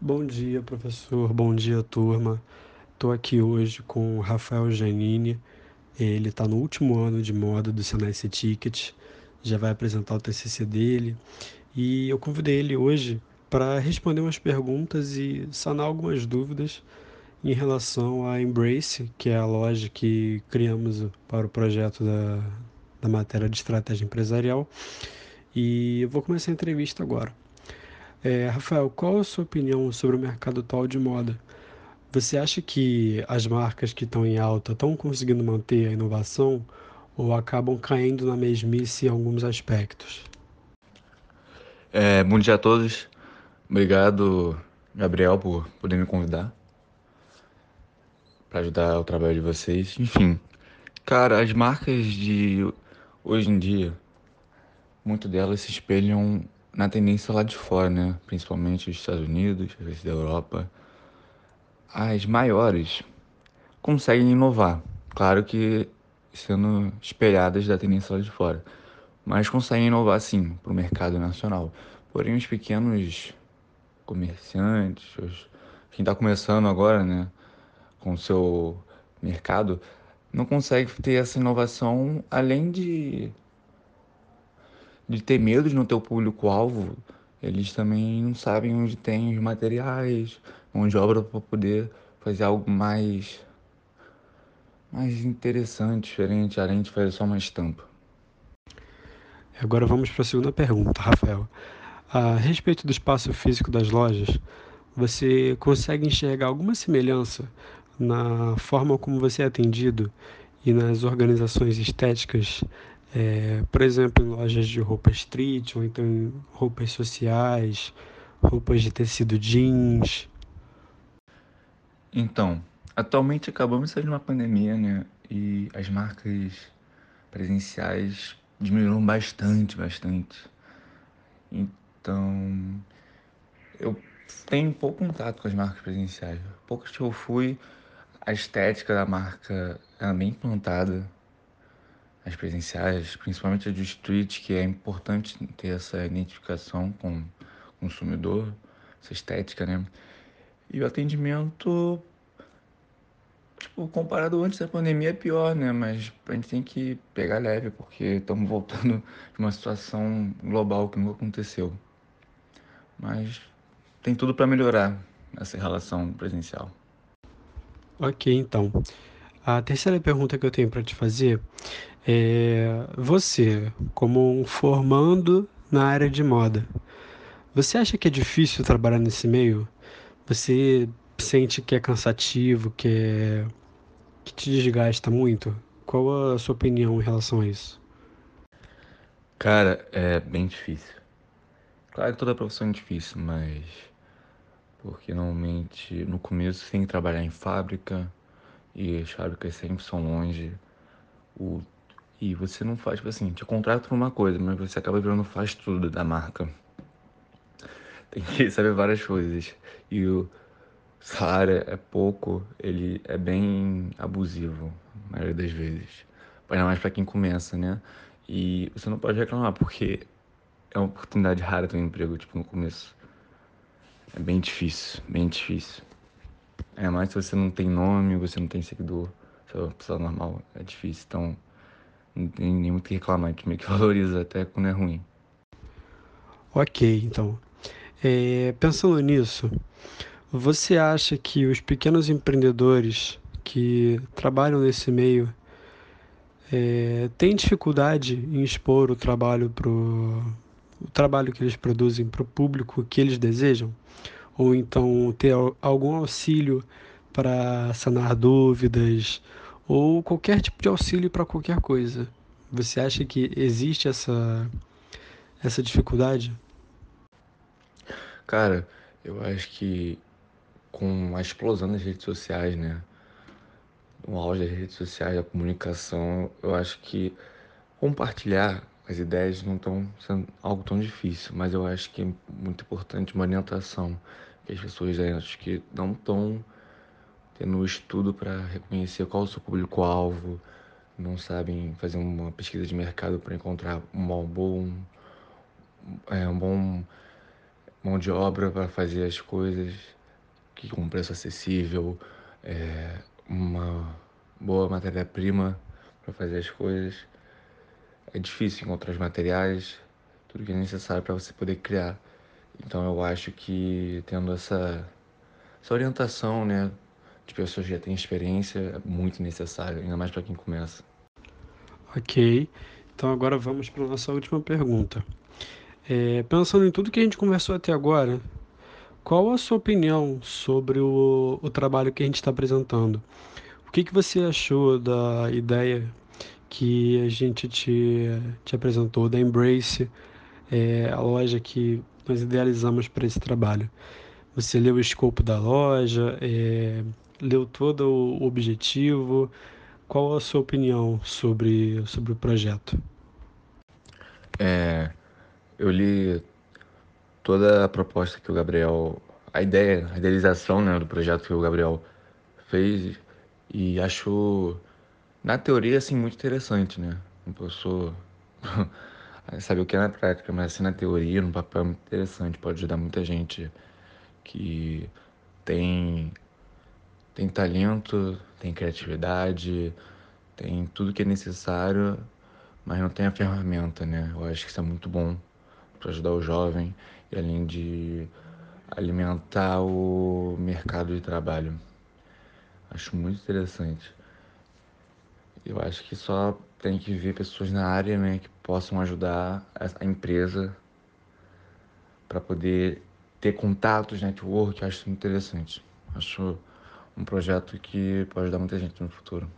[0.00, 1.32] Bom dia, professor.
[1.32, 2.40] Bom dia, turma.
[2.94, 5.36] Estou aqui hoje com o Rafael Janini.
[5.98, 8.92] Ele está no último ano de moda do Senai C-Ticket,
[9.42, 11.16] já vai apresentar o TCC dele.
[11.74, 16.80] E eu convidei ele hoje para responder umas perguntas e sanar algumas dúvidas
[17.42, 22.40] em relação à Embrace, que é a loja que criamos para o projeto da,
[23.02, 24.68] da matéria de estratégia empresarial.
[25.52, 27.34] E eu vou começar a entrevista agora.
[28.22, 31.38] É, Rafael, qual a sua opinião sobre o mercado atual de moda?
[32.12, 36.64] Você acha que as marcas que estão em alta estão conseguindo manter a inovação
[37.16, 40.24] ou acabam caindo na mesmice em alguns aspectos?
[41.92, 43.08] É, bom dia a todos.
[43.70, 44.58] Obrigado,
[44.94, 46.52] Gabriel, por poder me convidar
[48.48, 49.96] para ajudar o trabalho de vocês.
[49.98, 50.40] Enfim,
[51.04, 52.66] cara, as marcas de
[53.22, 53.92] hoje em dia,
[55.04, 56.42] muito delas se espelham
[56.78, 58.16] na tendência lá de fora, né?
[58.24, 60.70] Principalmente os Estados Unidos, às vezes da Europa.
[61.92, 63.02] As maiores
[63.82, 64.80] conseguem inovar.
[65.10, 65.88] Claro que
[66.32, 68.64] sendo espelhadas da tendência lá de fora.
[69.26, 71.72] Mas conseguem inovar sim para o mercado nacional.
[72.12, 73.34] Porém, os pequenos
[74.06, 75.48] comerciantes, os,
[75.90, 77.26] quem está começando agora, né,
[77.98, 78.78] com o seu
[79.20, 79.80] mercado,
[80.32, 83.32] não consegue ter essa inovação além de
[85.08, 86.96] de ter medo de não ter o público-alvo,
[87.42, 90.40] eles também não sabem onde tem os materiais,
[90.74, 93.40] onde obra para poder fazer algo mais
[94.90, 97.84] mais interessante, diferente, além de fazer só uma estampa.
[99.60, 101.48] Agora vamos para a segunda pergunta, Rafael.
[102.10, 104.38] A respeito do espaço físico das lojas,
[104.96, 107.44] você consegue enxergar alguma semelhança
[107.98, 110.10] na forma como você é atendido
[110.64, 112.62] e nas organizações estéticas
[113.14, 117.92] é, por exemplo, em lojas de roupa street, ou então em roupas sociais,
[118.42, 120.28] roupas de tecido jeans.
[122.12, 122.62] Então,
[122.94, 125.06] atualmente acabamos de sair de uma pandemia, né?
[125.30, 126.52] E as marcas
[127.30, 130.48] presenciais diminuíram bastante, bastante.
[131.50, 132.80] Então,
[133.78, 133.98] eu
[134.46, 136.40] tenho pouco contato com as marcas presenciais.
[136.66, 137.58] Poucas que eu fui,
[138.20, 141.08] a estética da marca era bem implantada
[142.28, 147.24] as presenciais, principalmente a de street, que é importante ter essa identificação com o
[147.80, 148.52] consumidor,
[149.02, 149.84] essa estética, né?
[150.70, 152.00] E o atendimento,
[153.58, 155.72] tipo, comparado antes da pandemia é pior, né?
[155.72, 159.02] Mas a gente tem que pegar leve, porque estamos voltando
[159.34, 161.72] de uma situação global que nunca aconteceu.
[162.98, 163.40] Mas
[164.02, 165.00] tem tudo para melhorar
[165.36, 166.70] essa relação presencial.
[167.98, 168.70] Ok, então.
[169.50, 171.40] A terceira pergunta que eu tenho para te fazer
[172.08, 176.66] é: você, como um formando na área de moda,
[177.54, 179.68] você acha que é difícil trabalhar nesse meio?
[180.26, 180.88] Você
[181.18, 183.46] sente que é cansativo, que, é,
[184.24, 185.54] que te desgasta muito?
[185.86, 187.80] Qual a sua opinião em relação a isso?
[189.38, 190.94] Cara, é bem difícil.
[191.92, 193.64] Claro que toda profissão é difícil, mas.
[194.78, 198.12] Porque normalmente no começo você tem que trabalhar em fábrica,
[198.74, 200.52] e as fábricas sempre são longe.
[201.38, 201.62] O,
[202.20, 205.54] e você não faz, tipo assim, te contrata uma coisa, mas você acaba virando faz
[205.54, 206.48] tudo da marca.
[208.10, 209.54] Tem que saber várias coisas.
[209.90, 210.28] E o
[211.00, 214.72] salário é pouco, ele é bem abusivo,
[215.08, 216.06] a maioria das vezes.
[216.50, 217.80] Ainda mais para quem começa, né?
[218.28, 220.00] E você não pode reclamar, porque
[220.70, 222.96] é uma oportunidade rara ter um emprego, tipo, no começo.
[224.16, 225.84] É bem difícil, bem difícil.
[226.74, 229.08] É mais se você não tem nome, você não tem seguidor,
[229.46, 231.04] você é uma pessoa normal, é difícil.
[231.08, 231.36] Então,
[232.26, 235.00] tem nem muito que reclamar, que meio que valoriza até quando é ruim.
[236.54, 237.38] Ok, então.
[238.02, 239.50] É, pensando nisso,
[240.32, 245.32] você acha que os pequenos empreendedores que trabalham nesse meio
[246.52, 250.22] é, têm dificuldade em expor o trabalho pro
[250.80, 253.72] o trabalho que eles produzem para o público que eles desejam?
[254.38, 256.62] ou então ter algum auxílio
[257.12, 259.20] para sanar dúvidas,
[259.68, 262.08] ou qualquer tipo de auxílio para qualquer coisa.
[262.50, 264.50] Você acha que existe essa,
[265.44, 266.34] essa dificuldade?
[268.26, 268.66] Cara,
[269.04, 269.98] eu acho que
[270.72, 272.80] com a explosão das redes sociais, né?
[274.06, 277.14] O auge das redes sociais, da comunicação, eu acho que
[277.78, 282.62] compartilhar as ideias não estão sendo algo tão difícil, mas eu acho que é muito
[282.62, 284.00] importante uma orientação
[284.46, 286.42] que as pessoas acho que não estão
[287.38, 290.40] tendo estudo para reconhecer qual é o seu público-alvo,
[290.98, 294.72] não sabem fazer uma pesquisa de mercado para encontrar um bom,
[296.10, 296.82] é, um bom,
[297.82, 299.74] mão de obra para fazer as coisas
[300.58, 301.96] que com preço acessível,
[302.42, 302.98] é,
[303.28, 303.94] uma
[304.40, 305.58] boa matéria-prima
[306.02, 307.06] para fazer as coisas.
[308.12, 309.78] É difícil encontrar os materiais,
[310.26, 311.96] tudo que é necessário para você poder criar.
[312.64, 314.84] Então eu acho que tendo essa,
[315.62, 316.72] essa orientação, né,
[317.28, 320.82] de pessoas que já têm experiência é muito necessário, ainda mais para quem começa.
[321.94, 322.48] Ok,
[322.94, 325.04] então agora vamos para a nossa última pergunta.
[325.88, 328.18] É, pensando em tudo que a gente conversou até agora,
[329.04, 333.00] qual a sua opinião sobre o, o trabalho que a gente está apresentando?
[333.66, 335.86] O que, que você achou da ideia
[336.48, 338.08] que a gente te,
[338.44, 339.88] te apresentou, da Embrace,
[340.50, 343.70] é, a loja que nós idealizamos para esse trabalho?
[344.34, 346.84] Você leu o escopo da loja, é,
[347.20, 349.30] leu todo o objetivo?
[349.88, 352.80] Qual a sua opinião sobre, sobre o projeto?
[354.38, 354.90] É,
[355.58, 356.22] eu li
[357.22, 359.02] toda a proposta que o Gabriel,
[359.32, 361.82] a ideia, a idealização né, do projeto que o Gabriel
[362.48, 362.98] fez
[363.52, 364.56] e acho,
[365.24, 366.96] na teoria, assim, muito interessante, né?
[367.26, 367.94] Não posso
[369.40, 372.38] saber o que é na prática, mas assim, na teoria, no papel, é muito interessante,
[372.38, 373.50] pode ajudar muita gente
[374.28, 374.88] que
[375.44, 376.12] tem,
[377.14, 379.72] tem talento, tem criatividade,
[380.36, 381.98] tem tudo que é necessário,
[382.64, 384.12] mas não tem a ferramenta, né?
[384.14, 385.16] Eu acho que isso é muito bom
[385.80, 386.74] para ajudar o jovem
[387.10, 388.06] e além de
[388.70, 391.58] alimentar o mercado de trabalho.
[392.70, 393.94] Acho muito interessante.
[395.46, 399.84] Eu acho que só tem que ver pessoas na área né, que possam ajudar a
[399.84, 400.54] empresa
[402.06, 402.82] para poder
[403.20, 404.64] ter contatos, network.
[404.64, 405.64] Acho interessante.
[405.94, 406.38] Acho
[406.96, 409.30] um projeto que pode ajudar muita gente no futuro.